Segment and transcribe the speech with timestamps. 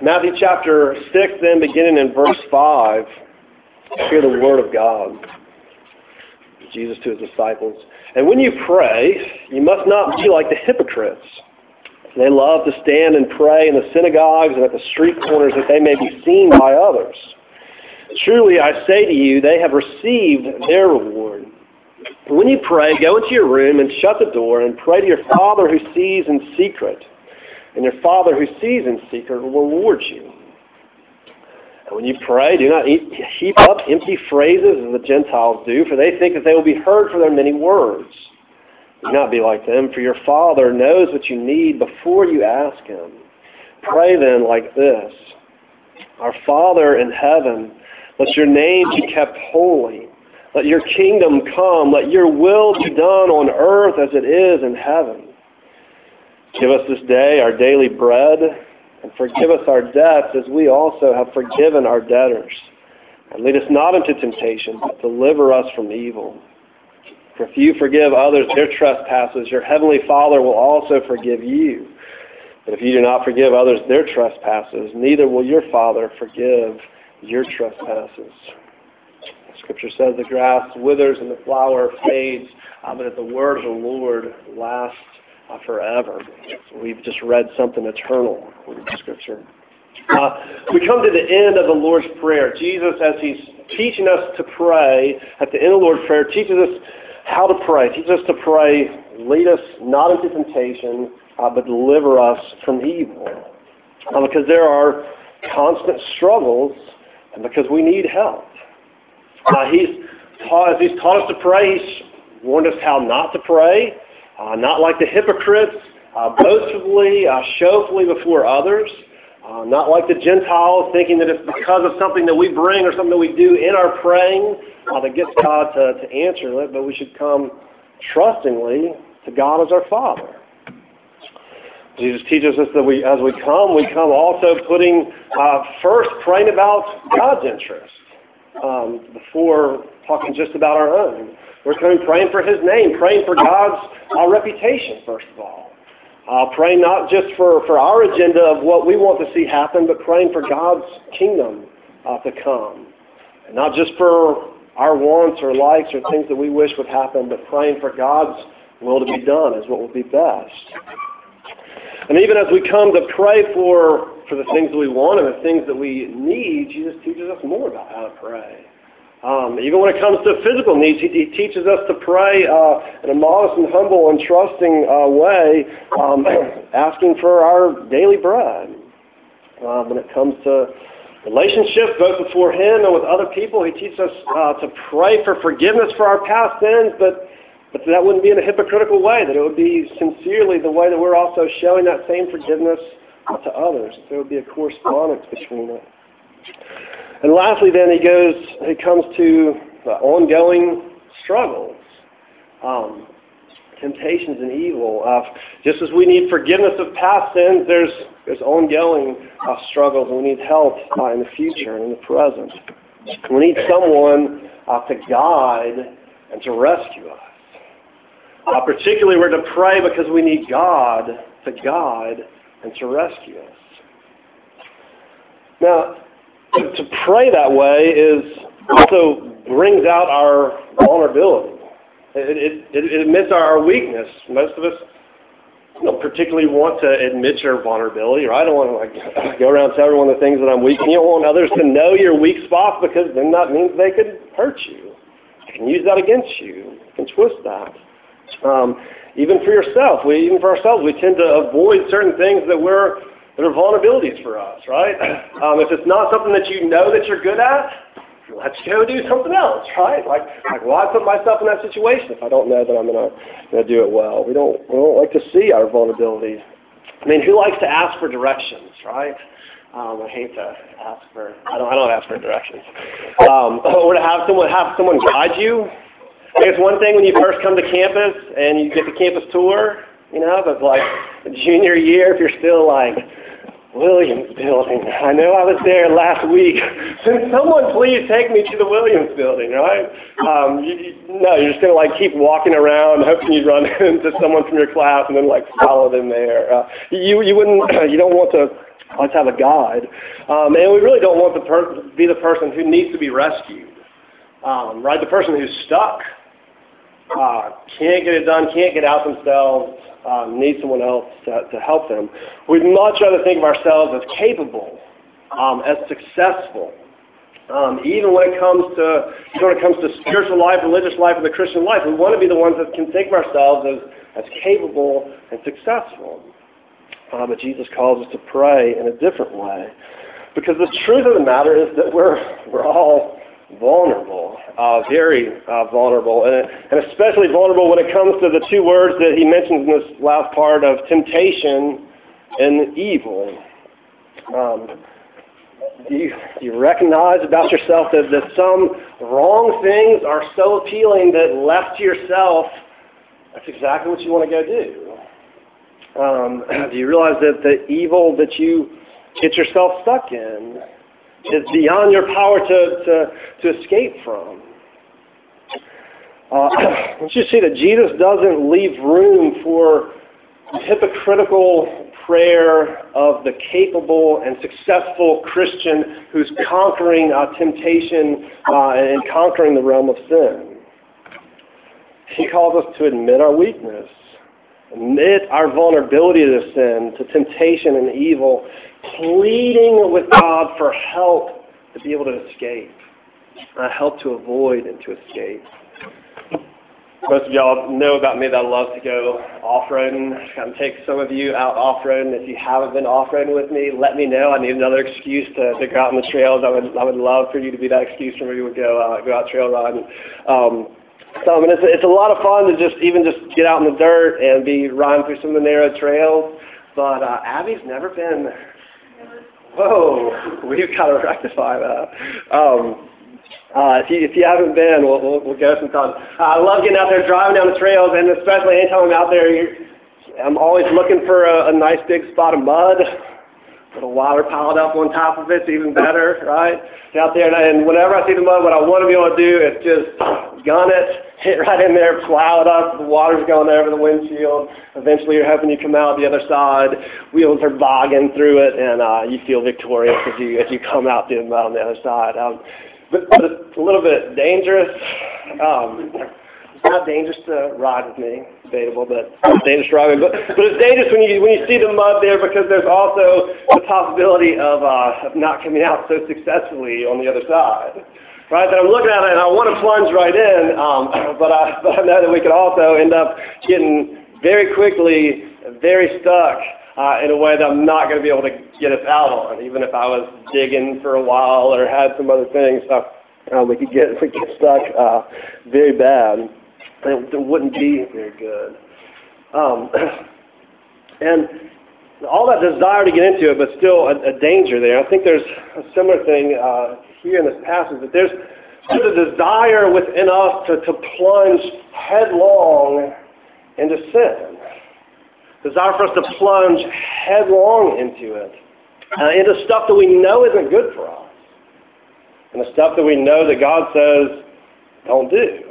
[0.00, 3.04] Matthew chapter 6, then beginning in verse 5,
[4.10, 5.18] hear the word of God.
[6.72, 7.82] Jesus to his disciples.
[8.14, 11.26] And when you pray, you must not be like the hypocrites.
[12.16, 15.66] They love to stand and pray in the synagogues and at the street corners that
[15.66, 17.16] they may be seen by others.
[18.24, 21.46] Truly, I say to you, they have received their reward.
[22.28, 25.24] When you pray, go into your room and shut the door and pray to your
[25.36, 27.04] Father who sees in secret.
[27.78, 30.32] And your Father who sees in secret will reward you.
[31.86, 35.94] And when you pray, do not heap up empty phrases as the Gentiles do, for
[35.94, 38.08] they think that they will be heard for their many words.
[39.04, 42.82] Do not be like them, for your Father knows what you need before you ask
[42.82, 43.12] Him.
[43.84, 45.12] Pray then like this
[46.18, 47.76] Our Father in heaven,
[48.18, 50.08] let your name be kept holy.
[50.52, 51.92] Let your kingdom come.
[51.92, 55.27] Let your will be done on earth as it is in heaven.
[56.60, 58.38] Give us this day our daily bread,
[59.02, 62.52] and forgive us our debts as we also have forgiven our debtors.
[63.32, 66.40] And lead us not into temptation, but deliver us from evil.
[67.36, 71.88] For if you forgive others their trespasses, your heavenly Father will also forgive you.
[72.64, 76.76] But if you do not forgive others their trespasses, neither will your Father forgive
[77.22, 78.32] your trespasses.
[79.60, 82.48] Scripture says the grass withers and the flower fades,
[82.82, 84.98] but the word of the Lord lasts
[85.50, 86.20] uh, forever.
[86.82, 89.44] We've just read something eternal in Scripture.
[90.10, 90.30] Uh,
[90.72, 92.54] we come to the end of the Lord's Prayer.
[92.58, 93.36] Jesus, as He's
[93.76, 96.82] teaching us to pray, at the end of the Lord's Prayer, teaches us
[97.24, 97.94] how to pray.
[97.94, 98.88] Teaches us to pray,
[99.18, 103.26] lead us not into temptation, uh, but deliver us from evil.
[104.14, 105.04] Uh, because there are
[105.54, 106.72] constant struggles
[107.34, 108.44] and because we need help.
[109.46, 109.88] Uh, he's
[110.48, 112.02] taught, as he's taught us to pray, he's
[112.42, 113.94] warned us how not to pray,
[114.38, 115.74] uh, not like the hypocrites,
[116.16, 118.90] uh, boastfully, uh, showfully before others,
[119.46, 122.92] uh, not like the Gentiles, thinking that it's because of something that we bring or
[122.92, 124.56] something that we do in our praying
[124.94, 127.50] uh, that gets God to, to answer it, but we should come
[128.12, 128.92] trustingly
[129.24, 130.36] to God as our Father.
[131.98, 136.48] Jesus teaches us that we, as we come, we come also putting uh, first praying
[136.48, 136.84] about
[137.16, 137.90] God's interest
[138.62, 141.36] um, before talking just about our own.
[141.64, 143.86] We're coming praying for His name, praying for God's
[144.16, 145.72] uh, reputation, first of all.
[146.30, 149.86] Uh, praying not just for, for our agenda of what we want to see happen,
[149.86, 150.84] but praying for God's
[151.18, 151.66] kingdom
[152.06, 152.86] uh, to come.
[153.46, 157.28] And not just for our wants or likes or things that we wish would happen,
[157.28, 158.44] but praying for God's
[158.80, 160.52] will to be done is what will be best.
[162.08, 165.28] And even as we come to pray for, for the things that we want and
[165.28, 168.64] the things that we need, Jesus teaches us more about how to pray.
[169.24, 173.02] Um, even when it comes to physical needs, he, he teaches us to pray uh,
[173.02, 175.66] in a modest and humble and trusting uh, way,
[175.98, 176.22] um,
[176.74, 178.70] asking for our daily bread.
[179.58, 180.70] Uh, when it comes to
[181.26, 185.42] relationships, both before Him and with other people, He teaches us uh, to pray for
[185.42, 187.26] forgiveness for our past sins, but
[187.72, 190.88] but that wouldn't be in a hypocritical way, that it would be sincerely the way
[190.88, 192.80] that we're also showing that same forgiveness
[193.36, 193.94] to others.
[194.08, 195.82] There would be a correspondence between it.
[197.22, 198.34] And lastly, then, he goes,
[198.66, 200.90] he comes to the ongoing
[201.24, 201.76] struggles,
[202.64, 203.06] um,
[203.80, 205.02] temptations and evil.
[205.04, 205.22] Uh,
[205.64, 207.90] just as we need forgiveness of past sins, there's,
[208.24, 209.16] there's ongoing
[209.48, 212.52] uh, struggles, and we need help uh, in the future and in the present.
[213.30, 215.96] We need someone uh, to guide
[216.32, 217.20] and to rescue us.
[218.46, 221.06] Uh, particularly, we're to pray because we need God
[221.44, 222.24] to guide
[222.64, 223.52] and to rescue us.
[225.60, 225.94] Now,
[226.54, 228.38] to pray that way is
[228.70, 231.54] also brings out our vulnerability.
[232.14, 234.08] It, it, it admits our weakness.
[234.30, 234.78] Most of us
[235.82, 238.42] don't particularly want to admit your vulnerability, right?
[238.42, 240.80] I don't want to like go around and tell everyone the things that I'm weak.
[240.80, 243.90] And you don't want others to know your weak spots because then that means they
[243.90, 244.94] could hurt you.
[245.46, 246.78] They can use that against you.
[246.86, 247.72] They can twist that.
[248.44, 248.76] Um,
[249.18, 253.02] even for yourself, we even for ourselves, we tend to avoid certain things that we're
[253.36, 254.94] that are vulnerabilities for us, right?
[255.38, 257.70] Um, if it's not something that you know that you're good at,
[258.34, 260.02] let's go do something else, right?
[260.04, 263.14] Like, like why put myself in that situation if I don't know that I'm gonna
[263.54, 264.26] gonna do it well?
[264.26, 266.42] We don't we don't like to see our vulnerabilities.
[267.02, 269.14] I mean, who likes to ask for directions, right?
[269.74, 272.62] Um, I hate to ask for I don't I don't ask for directions.
[273.22, 275.70] Um, or to have someone have someone guide you
[276.36, 279.24] I guess one thing when you first come to campus and you get the campus
[279.32, 280.82] tour, you know, but like
[281.44, 282.96] junior year, if you're still like,
[283.74, 284.80] Williams Building.
[284.90, 286.56] I know I was there last week.
[287.04, 289.86] Can someone please take me to the Williams Building, right?
[290.24, 294.10] Um, you, no, you're just going to like keep walking around, hoping you run into
[294.20, 296.50] someone from your class and then like follow them there.
[296.50, 297.60] Uh, you you wouldn't
[297.92, 298.48] you don't want to
[298.98, 299.86] Let's have a guide.
[300.28, 303.10] Um, and we really don't want to per- be the person who needs to be
[303.10, 303.68] rescued.
[304.44, 305.00] Um, right?
[305.00, 306.00] The person who's stuck,
[307.16, 311.60] uh, can't get it done, can't get out themselves, um, need someone else to, to
[311.60, 312.08] help them.
[312.48, 314.78] We'd much rather think of ourselves as capable,
[315.32, 316.72] um, as successful.
[317.48, 321.16] Um, even when it comes to even when it comes to spiritual life, religious life,
[321.16, 323.64] and the Christian life, we want to be the ones that can think of ourselves
[323.64, 323.80] as,
[324.20, 326.20] as capable and successful.
[327.12, 329.68] Uh, but Jesus calls us to pray in a different way.
[330.34, 332.20] Because the truth of the matter is that we're,
[332.52, 333.17] we're all
[333.60, 338.62] vulnerable, uh, very uh, vulnerable, and, and especially vulnerable when it comes to the two
[338.62, 341.88] words that he mentions in this last part of temptation
[342.38, 343.38] and evil.
[344.34, 344.84] Um,
[345.88, 351.12] do you, do you recognize about yourself that, that some wrong things are so appealing
[351.12, 352.46] that left to yourself,
[353.32, 354.88] that's exactly what you want to go do?
[355.98, 358.76] Um, do you realize that the evil that you
[359.22, 360.60] get yourself stuck in
[361.32, 363.06] is beyond your power to, to,
[363.42, 364.42] to escape from?
[366.30, 366.48] Uh,
[367.00, 369.92] don't you see that Jesus doesn't leave room for
[370.66, 379.54] hypocritical prayer of the capable and successful Christian who's conquering uh, temptation uh, and conquering
[379.54, 380.56] the realm of sin.
[382.16, 383.88] He calls us to admit our weakness
[384.72, 388.46] admit our vulnerability to sin, to temptation and evil,
[388.96, 391.44] pleading with God for help
[391.74, 392.70] to be able to escape,
[393.58, 395.42] uh, help to avoid and to escape.
[397.08, 400.12] Most of y'all know about me that I love to go off-roading.
[400.12, 402.10] I take some of you out off-roading.
[402.12, 404.32] If you haven't been off-roading with me, let me know.
[404.32, 406.42] I need another excuse to, to go out on the trails.
[406.44, 408.82] I would I would love for you to be that excuse for me to go
[408.82, 409.86] uh, go out trail riding.
[410.26, 410.74] Um,
[411.24, 413.62] so I mean, it's, it's a lot of fun to just even just get out
[413.62, 416.36] in the dirt and be riding through some of the narrow trails.
[416.74, 418.28] But uh, Abby's never been.
[419.54, 421.90] Whoa, we've got to rectify that.
[422.34, 422.88] Um,
[423.54, 425.96] uh, if you if you haven't been, we'll we'll, we'll go sometime.
[426.18, 429.10] Uh, I love getting out there, driving down the trails, and especially anytime I'm out
[429.10, 429.28] there,
[430.22, 432.76] I'm always looking for a, a nice big spot of mud
[433.74, 436.58] little water piled up on top of it's even better, right?
[436.98, 439.12] Out there, and, and whenever I see the mud, what I want to be able
[439.12, 439.98] to do is just
[440.44, 442.78] gun it, hit right in there, plow it up.
[442.78, 444.48] The water's going over the windshield.
[444.74, 446.70] Eventually, you're hoping you come out the other side.
[447.12, 450.86] Wheels are bogging through it, and uh, you feel victorious as you as you come
[450.86, 452.16] out the mud on the other side.
[452.16, 452.40] Um,
[452.90, 454.70] but, but it's a little bit dangerous.
[455.44, 459.12] Um, it's not dangerous to ride with me, debatable, but
[459.44, 460.00] dangerous driving.
[460.00, 463.36] But, but it's dangerous when you when you see the mud there because there's also
[463.52, 467.84] the possibility of, uh, of not coming out so successfully on the other side.
[468.28, 471.32] Right, that I'm looking at it and I want to plunge right in, um, but,
[471.32, 473.16] I, but I know that we could also end up
[473.48, 475.32] getting very quickly
[475.64, 476.36] very stuck
[476.76, 479.08] uh, in a way that I'm not going to be able to get us out
[479.08, 482.62] on, even if I was digging for a while or had some other things.
[482.68, 482.84] So,
[483.32, 485.02] uh, we could get we get stuck uh,
[485.50, 486.30] very bad
[486.84, 488.56] it, it wouldn't be very good.
[489.34, 489.70] Um,
[491.00, 491.28] and
[492.06, 494.78] all that desire to get into it, but still a, a danger there.
[494.78, 495.26] I think there's
[495.56, 498.10] a similar thing uh, here in this passage that there's,
[498.68, 501.42] there's a desire within us to, to plunge
[501.74, 502.94] headlong
[503.58, 504.38] into sin.
[505.42, 508.32] Desire for us to plunge headlong into it,
[508.98, 511.10] uh, into stuff that we know isn't good for us,
[512.32, 514.24] and the stuff that we know that God says
[514.86, 515.47] don't do.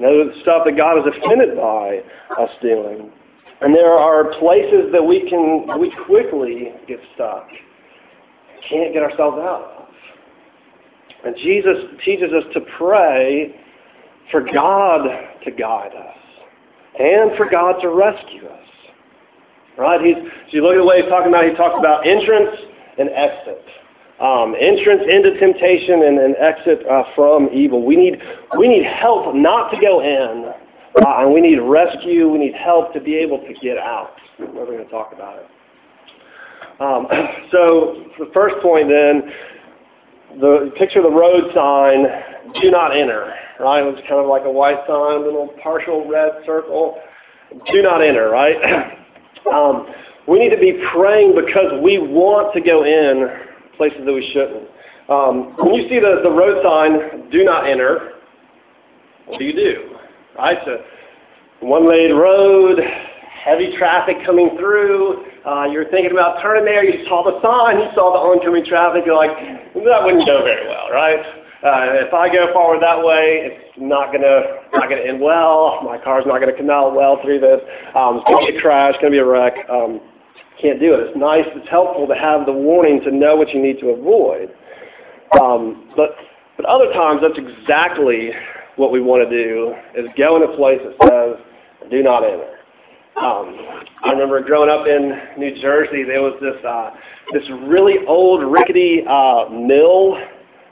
[0.00, 2.00] And other stuff that God is offended by
[2.42, 3.12] us doing.
[3.60, 7.46] And there are places that we can we quickly get stuck.
[8.66, 9.88] Can't get ourselves out of.
[11.26, 13.54] And Jesus teaches us to pray
[14.30, 15.04] for God
[15.44, 16.16] to guide us
[16.98, 18.68] and for God to rescue us.
[19.76, 20.00] Right?
[20.00, 22.56] He's, if you look at the way he's talking about, he talks about entrance
[22.98, 23.64] and exit
[24.20, 27.84] um, entrance into temptation and an exit uh, from evil.
[27.84, 28.20] We need,
[28.58, 30.52] we need help not to go in,
[31.02, 32.28] uh, and we need rescue.
[32.28, 34.16] We need help to be able to get out.
[34.38, 35.46] We're going to talk about it.
[36.80, 37.06] Um,
[37.50, 39.32] so the first point then,
[40.38, 42.04] the picture of the road sign,
[42.60, 43.32] do not enter.
[43.58, 43.82] Right?
[43.84, 46.98] It's kind of like a white sign, a little partial red circle.
[47.72, 48.96] Do not enter, right?
[49.52, 49.86] um,
[50.28, 53.49] we need to be praying because we want to go in
[53.80, 54.68] places that we shouldn't.
[55.08, 58.20] Um, when you see the, the road sign, do not enter,
[59.24, 59.96] what do you do?
[60.36, 60.58] Right?
[60.66, 60.84] So
[61.60, 62.78] one-lane road,
[63.42, 65.24] heavy traffic coming through.
[65.48, 66.84] Uh, you're thinking about turning there.
[66.84, 67.80] You saw the sign.
[67.80, 69.04] You saw the oncoming traffic.
[69.06, 71.24] You're like, that wouldn't go very well, right?
[71.64, 75.80] Uh, if I go forward that way, it's not gonna not gonna end well.
[75.84, 77.60] My car's not gonna out well through this.
[77.94, 78.94] Um, it's gonna be a crash.
[78.94, 79.52] It's gonna be a wreck.
[79.68, 80.00] Um,
[80.60, 81.00] can't do it.
[81.00, 84.54] It's nice, it's helpful to have the warning to know what you need to avoid.
[85.40, 86.10] Um, but,
[86.56, 88.30] but other times, that's exactly
[88.76, 92.56] what we want to do, is go in a place that says, do not enter.
[93.20, 93.56] Um,
[94.02, 96.90] I remember growing up in New Jersey, there was this, uh,
[97.32, 100.16] this really old, rickety uh, mill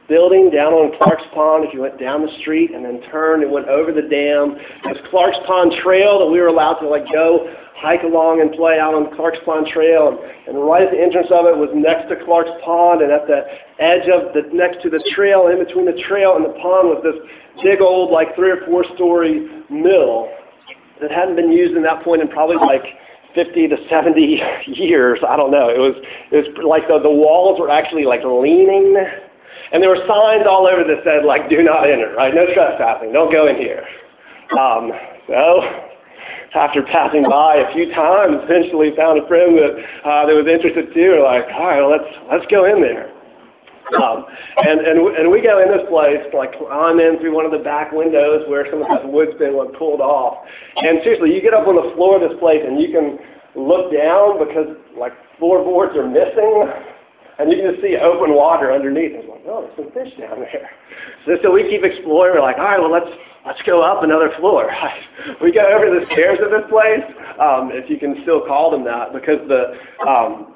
[0.09, 1.65] building down on Clark's Pond.
[1.65, 4.99] If you went down the street and then turned and went over the dam, this
[5.11, 8.95] Clark's Pond Trail that we were allowed to like go hike along and play out
[8.95, 10.11] on Clark's Pond Trail.
[10.11, 10.19] And,
[10.51, 13.47] and right at the entrance of it was next to Clark's Pond, and at the
[13.79, 17.01] edge of the next to the trail, in between the trail and the pond, was
[17.07, 17.19] this
[17.63, 20.29] big old like three or four story mill
[21.01, 22.83] that hadn't been used in that point in probably like
[23.35, 24.21] 50 to 70
[24.67, 25.21] years.
[25.23, 25.71] I don't know.
[25.71, 25.95] It was
[26.31, 28.99] it was like the, the walls were actually like leaning
[29.73, 32.35] and there were signs all over that said, like, do not enter, right?
[32.35, 33.13] No trespassing.
[33.13, 33.85] Don't go in here.
[34.59, 34.93] Um,
[35.27, 35.88] so
[36.55, 39.73] after passing by a few times, eventually found a friend that,
[40.05, 41.21] uh, that was interested too.
[41.23, 43.13] Like, all right, let's, let's go in there.
[43.97, 44.27] Um,
[44.65, 47.65] and, and, and we go in this place, like climb in through one of the
[47.65, 50.45] back windows where some of that wood's been like, pulled off.
[50.77, 53.19] And seriously, you get up on the floor of this place and you can
[53.57, 56.69] look down because like floorboards are missing
[57.39, 59.15] and you can just see open water underneath.
[59.15, 60.71] And it's like, oh, there's some fish down there.
[61.27, 62.35] So, so we keep exploring.
[62.35, 63.11] We're like, all right, well, let's
[63.47, 64.71] let's go up another floor.
[65.43, 67.05] we go over the stairs of this place,
[67.39, 69.77] um, if you can still call them that, because the
[70.09, 70.55] um,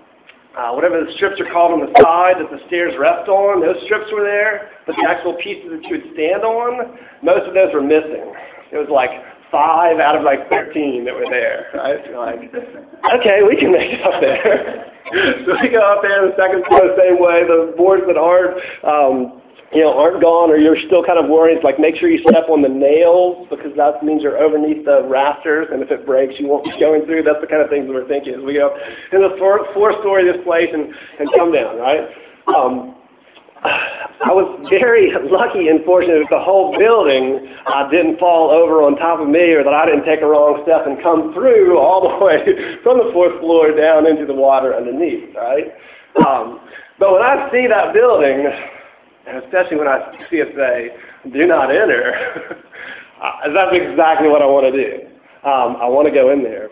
[0.57, 3.77] uh, whatever the strips are called on the side that the stairs rest on, those
[3.85, 7.73] strips were there, but the actual pieces that you would stand on, most of those
[7.73, 8.33] were missing.
[8.73, 9.11] It was like
[9.53, 11.69] five out of like 13 that were there.
[11.77, 12.01] Right?
[12.17, 12.51] Like,
[13.21, 14.91] okay, we can make it up there.
[15.47, 17.45] so we go up there the second floor the same way.
[17.45, 21.57] The boards that aren't, um, you know, aren't gone or you're still kind of worried,
[21.57, 25.05] it's like make sure you step on the nails because that means you're underneath the
[25.09, 27.23] rafters and if it breaks you won't be going through.
[27.23, 28.77] That's the kind of things we're thinking we go
[29.13, 32.09] in the fourth, fourth story of this place and, and come down, right?
[32.49, 32.97] Um,
[33.65, 38.97] I was very lucky and fortunate that the whole building uh, didn't fall over on
[38.97, 42.03] top of me or that I didn't take a wrong step and come through all
[42.03, 42.43] the way
[42.83, 45.75] from the fourth floor down into the water underneath, right?
[46.27, 46.61] Um,
[46.99, 48.47] but when I see that building,
[49.27, 50.91] and especially when I see it say,
[51.31, 52.15] do not enter,
[53.23, 55.07] uh, that's exactly what I want to do.
[55.47, 56.71] Um, I want to go in there.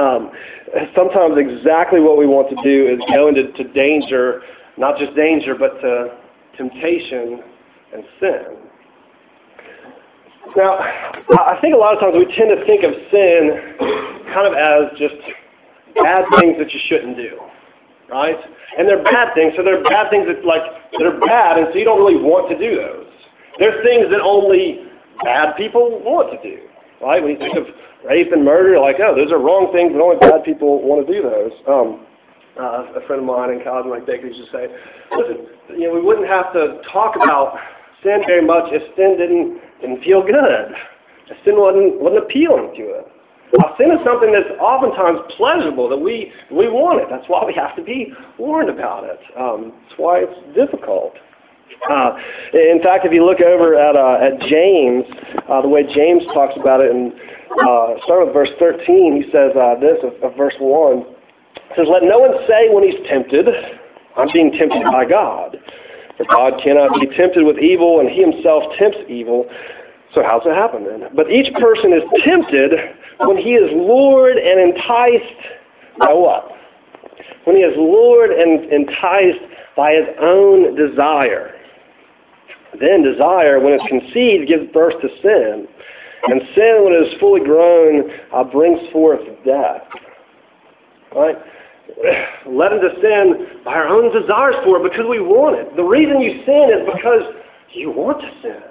[0.00, 0.30] Um,
[0.94, 4.42] sometimes exactly what we want to do is go into danger
[4.78, 6.16] not just danger, but to
[6.56, 7.42] temptation
[7.92, 8.44] and sin.
[10.56, 13.76] Now, I think a lot of times we tend to think of sin
[14.32, 15.14] kind of as just
[16.02, 17.38] bad things that you shouldn't do,
[18.08, 18.36] right?
[18.78, 21.78] And they're bad things, so they're bad things that like that are bad, and so
[21.78, 23.06] you don't really want to do those.
[23.58, 24.86] They're things that only
[25.24, 26.62] bad people want to do,
[27.02, 27.22] right?
[27.22, 27.66] When you think of
[28.06, 31.12] rape and murder, like, oh, those are wrong things, and only bad people want to
[31.12, 31.52] do those.
[31.66, 32.06] Um,
[32.58, 34.66] uh, a friend of mine in college, Mike Baker, used to say,
[35.16, 35.46] listen,
[35.78, 37.58] you know, we wouldn't have to talk about
[38.02, 40.74] sin very much if sin didn't, didn't feel good.
[41.30, 43.06] If sin wasn't, wasn't appealing to us.
[43.56, 47.08] Now, sin is something that's oftentimes pleasurable, that we, we want it.
[47.08, 49.20] That's why we have to be warned about it.
[49.38, 51.14] Um, that's why it's difficult.
[51.88, 52.18] Uh,
[52.52, 55.04] in fact, if you look over at, uh, at James,
[55.48, 57.12] uh, the way James talks about it, and
[57.64, 61.17] uh, start with verse 13, he says uh, this of, of verse 1
[61.76, 63.48] says, Let no one say when he's tempted,
[64.16, 65.58] I'm being tempted by God.
[66.16, 69.46] For God cannot be tempted with evil, and he himself tempts evil.
[70.14, 71.10] So how's it happen then?
[71.14, 72.72] But each person is tempted
[73.20, 75.40] when he is lured and enticed
[75.98, 76.50] by what?
[77.44, 79.44] When he is lured and enticed
[79.76, 81.54] by his own desire.
[82.80, 85.68] Then desire, when it's conceived, gives birth to sin.
[86.26, 89.82] And sin, when it is fully grown, uh, brings forth death.
[91.14, 91.36] Right?
[92.46, 95.74] led into sin by our own desires for it because we want it.
[95.76, 97.22] The reason you sin is because
[97.72, 98.62] you want to sin.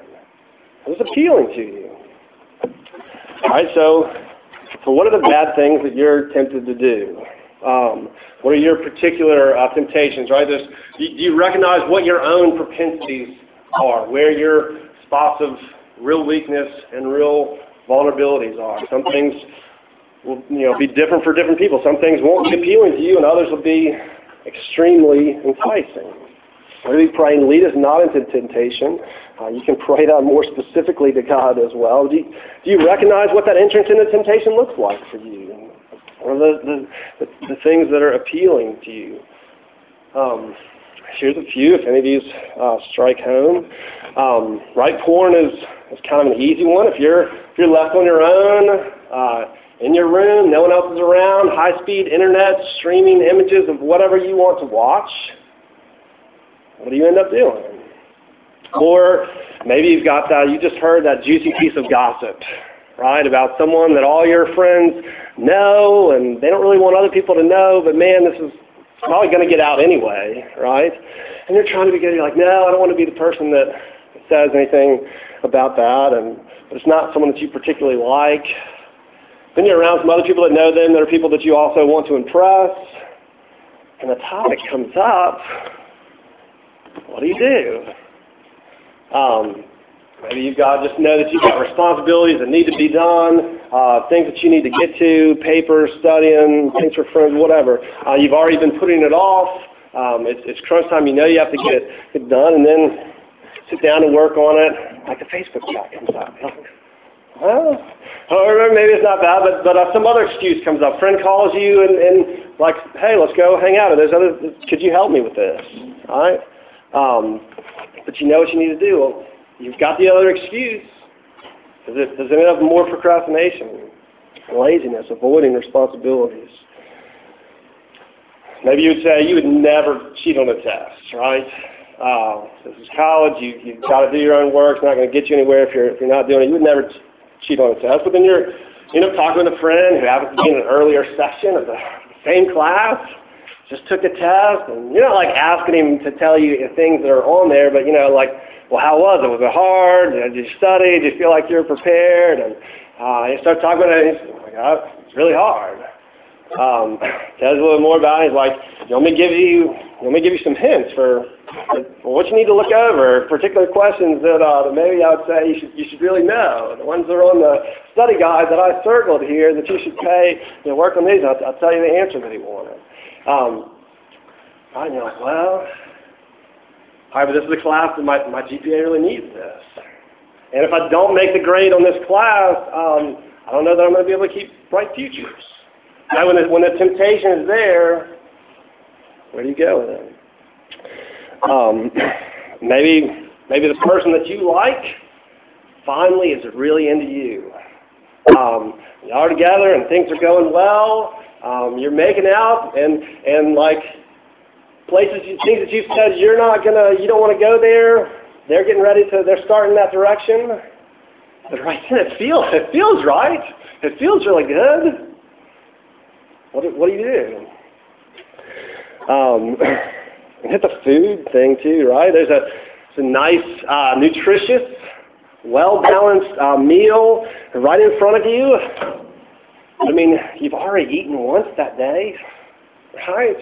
[0.86, 1.98] It was appealing to you.
[3.44, 4.12] All right, so,
[4.86, 7.22] so what are the bad things that you're tempted to do?
[7.66, 8.10] Um,
[8.42, 10.48] what are your particular uh, temptations, right?
[10.48, 10.68] There's,
[10.98, 13.38] do you recognize what your own propensities
[13.82, 15.56] are, where your spots of
[16.00, 17.58] real weakness and real
[17.90, 18.80] vulnerabilities are?
[18.90, 19.34] Some things
[20.26, 21.82] will you know be different for different people.
[21.84, 23.94] Some things won't be appealing to you, and others will be
[24.46, 26.14] extremely enticing.
[26.88, 29.00] Really praying, lead us not into temptation.
[29.42, 32.08] Uh, you can pray that more specifically to God as well.
[32.08, 32.34] Do you,
[32.64, 35.72] do you recognize what that entrance into temptation looks like for you?
[36.24, 36.88] The, the,
[37.20, 39.20] the, the things that are appealing to you?
[40.16, 40.56] Um,
[41.20, 43.70] here's a few, if any of these uh, strike home.
[44.16, 45.54] Um, right porn is,
[45.92, 46.88] is kind of an easy one.
[46.88, 50.92] If you're, if you're left on your own, uh, in your room, no one else
[50.94, 55.10] is around, high-speed internet, streaming images of whatever you want to watch.
[56.80, 57.84] What do you end up doing?
[58.74, 58.86] Oh.
[58.86, 59.28] Or
[59.66, 62.40] maybe you've got that, you just heard that juicy piece of gossip,
[62.98, 65.06] right, about someone that all your friends
[65.38, 68.52] know and they don't really want other people to know, but man, this is
[69.04, 70.92] probably going to get out anyway, right?
[71.48, 72.14] And you're trying to be good.
[72.14, 73.68] You're like, no, I don't want to be the person that
[74.28, 75.06] says anything
[75.44, 78.44] about that, and but it's not someone that you particularly like.
[79.58, 81.84] Then you're around some other people that know them that are people that you also
[81.84, 82.70] want to impress,
[84.00, 85.42] and the topic comes up.
[87.10, 89.18] What do you do?
[89.18, 89.66] Um,
[90.22, 94.06] maybe you've got just know that you've got responsibilities that need to be done, uh,
[94.14, 97.82] things that you need to get to, papers, studying, things for friends, whatever.
[98.06, 99.50] Uh, you've already been putting it off.
[99.98, 101.08] Um, it's, it's crunch time.
[101.08, 101.82] You know you have to get
[102.14, 103.10] it, done, and then
[103.74, 105.02] sit down and work on it.
[105.10, 106.38] Like the Facebook chat comes up.
[107.42, 107.78] Well,
[108.30, 111.00] or maybe it's not bad, but but uh, some other excuse comes up.
[111.00, 113.96] Friend calls you and, and like, hey, let's go hang out.
[113.96, 114.38] There's other.
[114.70, 115.62] Could you help me with this?
[116.10, 116.42] All right.
[116.94, 117.42] Um,
[118.06, 119.00] but you know what you need to do.
[119.00, 119.26] Well,
[119.60, 120.84] you've got the other excuse.
[121.86, 123.92] Does it does it end up more procrastination,
[124.54, 126.50] laziness, avoiding responsibilities?
[128.66, 131.46] Maybe you would say you would never cheat on a test, right?
[132.02, 133.42] Uh, this is college.
[133.42, 134.78] You you've got to do your own work.
[134.78, 136.48] It's not going to get you anywhere if you're if you're not doing it.
[136.48, 136.90] You would never
[137.46, 138.04] cheat on a test.
[138.04, 138.54] But then you're
[138.94, 141.66] you know talking with a friend who happens to be in an earlier session of
[141.68, 141.78] the
[142.26, 142.98] same class,
[143.70, 147.12] just took a test, and you're not like asking him to tell you things that
[147.12, 148.30] are on there, but you know like,
[148.72, 149.30] well, how was it?
[149.32, 150.12] Was it hard?
[150.14, 151.00] Did you study?
[151.00, 152.40] Did you feel like you were prepared?
[152.40, 152.56] And
[153.00, 155.87] uh, you start talking about it, and he's like, oh, it's really hard
[156.56, 156.98] um,
[157.40, 158.32] tells a little more about it.
[158.32, 158.56] He's like,
[158.90, 161.26] want me give you, want me give you some hints for,
[162.02, 165.28] for what you need to look over, particular questions that, uh, that maybe I would
[165.28, 166.76] say you should, you should really know.
[166.80, 167.60] The ones that are on the
[167.92, 171.22] study guide that I circled here that you should pay, you know, work on these.
[171.26, 172.80] I'll, I'll tell you the answer that he wanted.
[173.28, 173.76] Um,
[174.76, 175.68] and you're like, well,
[177.14, 179.64] all right, but this is a class that my, my GPA really needs this.
[180.54, 183.84] And if I don't make the grade on this class, um, I don't know that
[183.84, 185.44] I'm going to be able to keep bright futures.
[186.14, 188.16] Now, when the, when the temptation is there,
[189.32, 190.14] where do you go with it?
[191.44, 191.92] Um,
[192.62, 194.84] maybe, maybe the person that you like
[195.86, 197.52] finally is really into you.
[198.38, 201.24] Um, you are together and things are going well.
[201.44, 203.78] Um, you're making out and and like
[204.90, 208.24] places, things that you've said you're not gonna, you don't want to go there.
[208.48, 210.60] They're getting ready to, they're starting that direction.
[211.50, 213.40] But right then, it feels, it feels right.
[213.84, 215.07] It feels really good.
[216.58, 217.04] What do, what do you
[219.08, 219.14] do?
[219.14, 219.58] Um,
[220.50, 222.12] hit the food thing too, right?
[222.12, 222.48] There's a,
[222.90, 224.64] it's a nice, uh, nutritious,
[225.46, 228.58] well-balanced uh, meal right in front of you.
[229.88, 232.16] I mean, you've already eaten once that day,
[233.08, 233.38] right?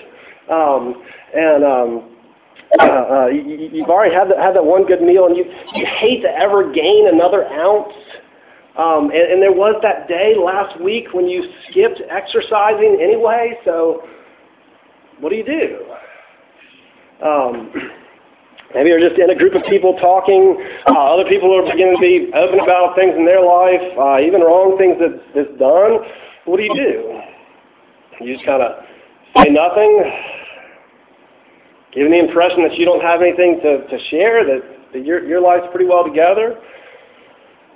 [0.51, 1.01] Um,
[1.33, 2.17] and um,
[2.81, 5.85] uh, uh, you, you've already had, that, had that one good meal, and you, you
[5.85, 7.93] hate to ever gain another ounce
[8.77, 14.03] um, and, and there was that day last week when you skipped exercising anyway, so
[15.19, 15.79] what do you do?
[17.25, 17.71] Um,
[18.75, 20.59] maybe you're just in a group of people talking.
[20.87, 24.41] Uh, other people are beginning to be open about things in their life, uh, even
[24.41, 26.03] wrong things that, that's done.
[26.43, 28.25] What do you do?
[28.25, 28.83] You just kind of
[29.39, 30.03] say nothing,
[31.93, 34.61] giving the impression that you don't have anything to, to share, that,
[34.91, 36.59] that your, your life's pretty well together.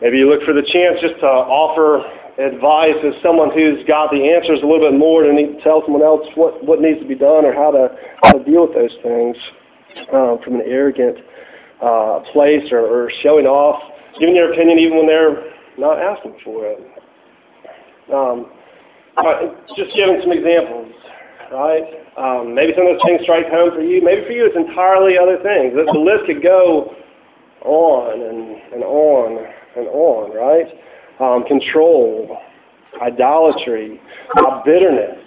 [0.01, 2.07] Maybe you look for the chance just to offer
[2.39, 5.31] advice as someone who's got the answers a little bit more to
[5.61, 7.91] tell someone else what, what needs to be done or how to,
[8.23, 9.35] how to deal with those things
[10.13, 11.19] um, from an arrogant
[11.83, 13.83] uh, place or, or showing off,
[14.19, 16.79] giving your opinion even when they're not asking for it.
[18.07, 18.51] Um,
[19.19, 20.95] right, just giving some examples,
[21.51, 21.83] right?
[22.15, 24.01] Um, maybe some of those things strike home for you.
[24.01, 25.75] Maybe for you it's entirely other things.
[25.75, 26.95] The, the list could go
[27.67, 30.67] on and, and on and on, right?
[31.19, 32.37] Um, control,
[33.01, 34.01] idolatry,
[34.65, 35.17] bitterness,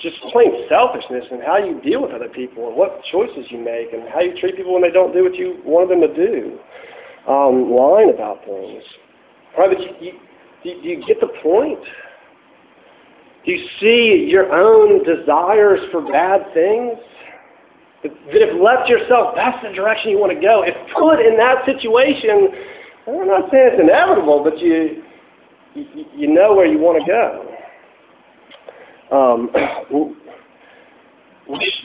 [0.00, 3.92] just plain selfishness and how you deal with other people and what choices you make
[3.92, 6.58] and how you treat people when they don't do what you want them to do.
[7.28, 8.82] Um, lying about things.
[9.56, 10.12] Right, but you, you,
[10.82, 11.78] do you get the point?
[13.44, 16.98] Do you see your own desires for bad things?
[18.02, 20.62] that if left yourself, that's the direction you want to go.
[20.64, 22.48] If put in that situation,
[23.10, 25.02] I'm not saying it's inevitable, but you
[25.74, 27.46] you, you know where you want to go.
[29.10, 29.50] Um,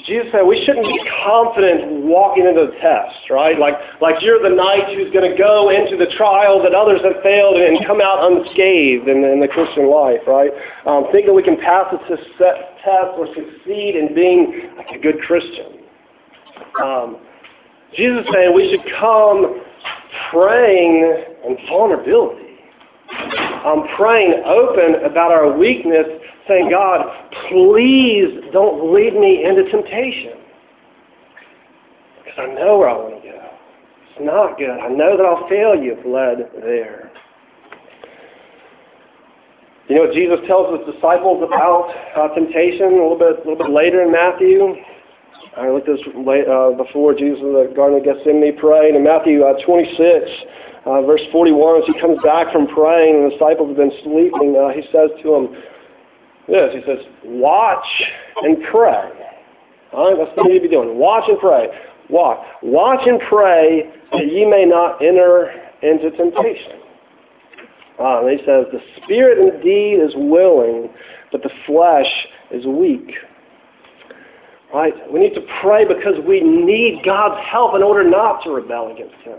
[0.05, 3.57] Jesus said we shouldn't be confident walking into the test, right?
[3.57, 7.23] Like, like you're the knight who's going to go into the trial that others have
[7.23, 10.51] failed and come out unscathed in, in the Christian life, right?
[10.85, 11.97] Um, thinking we can pass the
[12.37, 15.81] test or succeed in being like a good Christian.
[16.83, 17.17] Um,
[17.97, 19.64] Jesus is saying we should come
[20.31, 22.41] praying and vulnerability.
[23.09, 26.05] I'm praying open about our weakness
[26.47, 27.05] saying, God,
[27.49, 30.33] please don't lead me into temptation.
[32.23, 33.49] Because I know where I want to go.
[34.09, 34.69] It's not good.
[34.69, 37.11] I know that I'll fail you if led there.
[39.87, 43.57] You know what Jesus tells his disciples about uh, temptation a little bit, a little
[43.65, 44.75] bit later in Matthew.
[45.57, 49.43] I looked at this uh, before Jesus in the Garden of Gethsemane praying in Matthew
[49.43, 49.95] uh, 26,
[50.85, 51.81] uh, verse 41.
[51.81, 55.27] As he comes back from praying, and the disciples have been sleeping, he says to
[55.31, 55.55] them,
[56.47, 56.73] this.
[56.73, 57.85] He says, watch
[58.43, 59.09] and pray.
[59.93, 60.97] All right, that's what you need to be doing.
[60.97, 61.67] Watch and pray.
[62.09, 62.45] Watch.
[62.61, 66.81] Watch and pray that ye may not enter into temptation.
[67.97, 70.89] And he says, the spirit indeed is willing,
[71.31, 72.11] but the flesh
[72.51, 73.11] is weak.
[74.73, 74.93] Right?
[75.11, 79.15] We need to pray because we need God's help in order not to rebel against
[79.23, 79.37] Him.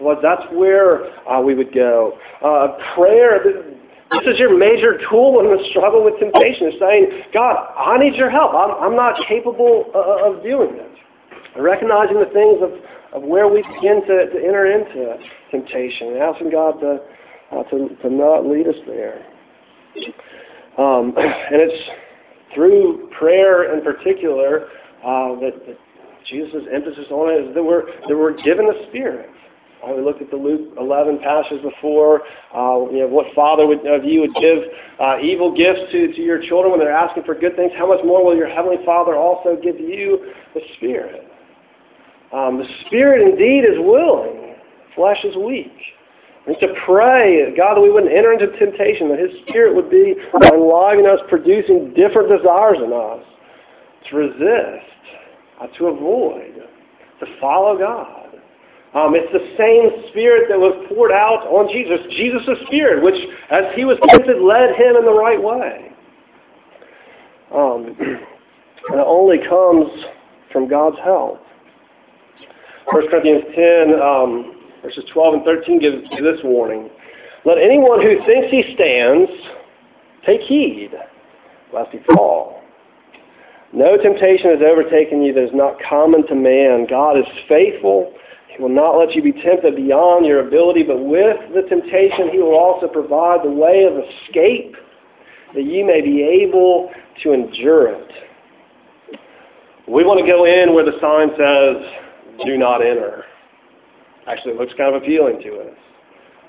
[0.00, 2.18] Well, that's where uh, we would go.
[2.42, 3.40] Uh, prayer,
[4.10, 8.14] this is your major tool in the struggle with temptation, is saying, God, I need
[8.14, 8.54] your help.
[8.54, 10.86] I'm, I'm not capable uh, of doing this.
[11.58, 12.70] Recognizing the things of,
[13.12, 15.18] of where we begin to, to enter into
[15.50, 17.00] temptation and asking God to,
[17.52, 19.26] uh, to, to not lead us there.
[20.78, 21.90] Um, and it's
[22.54, 24.68] through prayer in particular
[25.04, 25.78] uh, that, that
[26.28, 29.30] Jesus' emphasis on it is that we're, that we're given the Spirit.
[29.86, 32.22] Uh, we looked at the Luke 11 passages before.
[32.54, 34.58] Uh, you know, what father would, of you would give
[35.00, 37.72] uh, evil gifts to, to your children when they're asking for good things?
[37.78, 41.30] How much more will your heavenly Father also give you the Spirit?
[42.32, 44.56] Um, the Spirit indeed is willing.
[44.96, 45.72] Flesh is weak.
[46.48, 50.14] Need to pray, God, that we wouldn't enter into temptation, that His Spirit would be
[50.32, 53.22] alive in us, producing different desires in us
[54.08, 54.88] to resist,
[55.60, 56.54] uh, to avoid,
[57.20, 58.40] to follow God.
[58.94, 62.00] Um, it's the same Spirit that was poured out on Jesus.
[62.16, 65.92] Jesus' Spirit, which, as he was tempted, led him in the right way.
[67.52, 67.94] Um,
[68.88, 69.90] and it only comes
[70.50, 71.42] from God's help.
[72.90, 76.90] 1 Corinthians 10, um, verses 12 and 13 gives this warning.
[77.44, 79.30] Let anyone who thinks he stands
[80.26, 80.90] take heed,
[81.72, 82.62] lest he fall.
[83.72, 86.86] No temptation has overtaken you that is not common to man.
[86.88, 88.14] God is faithful
[88.58, 92.38] he will not let you be tempted beyond your ability, but with the temptation he
[92.38, 94.74] will also provide the way of escape
[95.54, 96.90] that you may be able
[97.22, 98.10] to endure it.
[99.86, 103.24] We want to go in where the sign says, do not enter.
[104.28, 105.76] Actually, looks kind of appealing to us.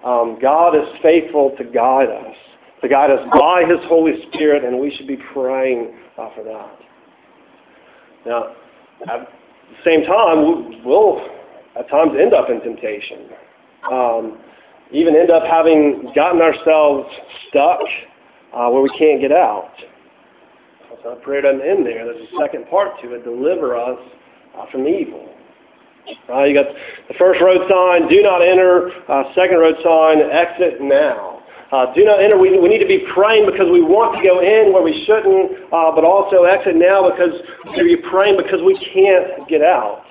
[0.03, 2.35] Um, God is faithful to guide us,
[2.81, 6.79] to guide us by His Holy Spirit, and we should be praying uh, for that.
[8.25, 8.55] Now,
[9.09, 11.25] at the same time, we'll
[11.77, 13.29] at times end up in temptation.
[13.91, 14.39] Um,
[14.91, 17.07] even end up having gotten ourselves
[17.47, 17.79] stuck
[18.53, 19.71] uh, where we can't get out.
[21.03, 22.03] So prayer doesn't end there.
[22.05, 23.23] There's a second part to it.
[23.23, 23.99] Deliver us
[24.57, 25.29] uh, from evil.
[26.29, 26.67] Uh, you got
[27.07, 28.91] the first road sign, do not enter.
[29.07, 31.41] Uh, second road sign, exit now.
[31.71, 32.37] Uh, do not enter.
[32.37, 35.69] We, we need to be praying because we want to go in where we shouldn't,
[35.71, 37.37] uh, but also exit now because
[37.77, 40.08] we're praying because we can't get out.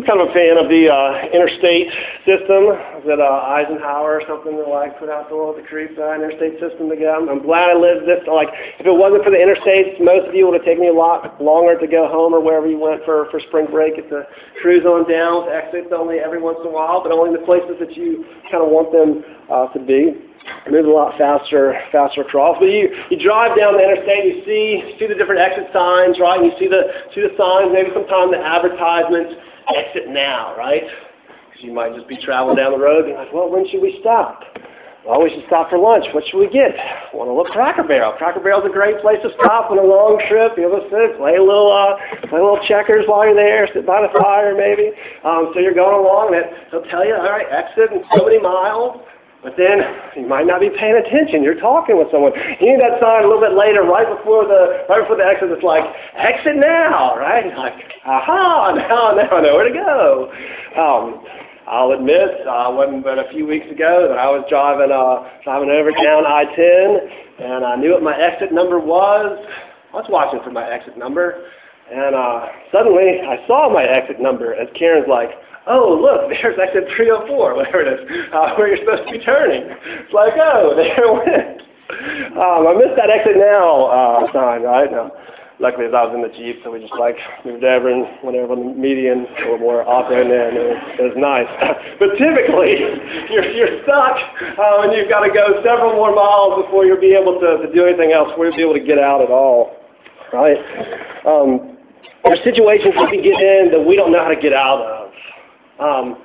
[0.00, 1.92] I'm kind of a fan of the uh, interstate
[2.24, 2.72] system
[3.04, 6.88] that uh, Eisenhower or something that like put out the the creep uh, interstate system
[6.88, 7.28] together.
[7.28, 8.24] I'm, glad I lived this.
[8.24, 8.48] Like,
[8.80, 11.36] if it wasn't for the interstates, most of you would have taken me a lot
[11.36, 14.00] longer to go home or wherever you went for for spring break.
[14.00, 14.24] It's a
[14.64, 17.76] cruise on down with exits only every once in a while, but only the places
[17.76, 19.20] that you kind of want them
[19.52, 20.16] uh, to be.
[20.64, 22.56] Move a lot faster, faster across.
[22.56, 26.40] But you, you drive down the interstate, you see see the different exit signs, right?
[26.40, 30.84] And you see the see the signs, maybe sometimes the advertisements exit now, right?
[31.50, 33.98] Because you might just be traveling down the road and like, well, when should we
[34.00, 34.42] stop?
[35.06, 36.04] Well, we should stop for lunch.
[36.12, 36.76] What should we get?
[37.16, 38.12] Want a little Cracker Barrel.
[38.20, 40.60] Cracker Barrel's a great place to stop on a long trip.
[40.60, 41.96] You to sit, play a little, uh,
[42.28, 44.92] play a little checkers while you're there, sit by the fire maybe.
[45.24, 48.38] Um, so you're going along, and they'll tell you, all right, exit in so many
[48.38, 49.00] miles.
[49.42, 49.80] But then
[50.16, 51.42] you might not be paying attention.
[51.42, 52.32] You're talking with someone.
[52.60, 55.48] You need that sign a little bit later, right before the right before the exit.
[55.48, 57.48] It's like exit now, right?
[57.56, 57.72] like
[58.04, 60.28] aha, now now I know where to go.
[60.76, 61.24] Um,
[61.66, 65.70] I'll admit, uh, wasn't but a few weeks ago that I was driving uh, driving
[65.70, 69.38] over down I-10, and I knew what my exit number was.
[69.92, 71.46] I was watching for my exit number,
[71.90, 75.30] and uh, suddenly I saw my exit number as Karen's like,
[75.66, 79.64] oh, look, there's exit 304, whatever it is, uh, where you're supposed to be turning.
[79.66, 81.60] It's like, oh, there it went.
[82.38, 84.90] Um, I missed that exit now uh, sign, right?
[84.90, 85.10] Now,
[85.58, 88.54] luckily, as I was in the Jeep, so we just like moved over and whatever
[88.56, 91.50] on the median little more often, and it was, it was nice.
[92.00, 92.78] but typically,
[93.34, 94.16] you're, you're stuck,
[94.56, 97.68] uh, and you've got to go several more miles before you'll be able to, to
[97.74, 99.76] do anything else, before you'll be able to get out at all,
[100.32, 100.58] right?
[101.26, 101.76] Um,
[102.24, 104.99] there's situations we can get in that we don't know how to get out of.
[105.80, 106.18] Um,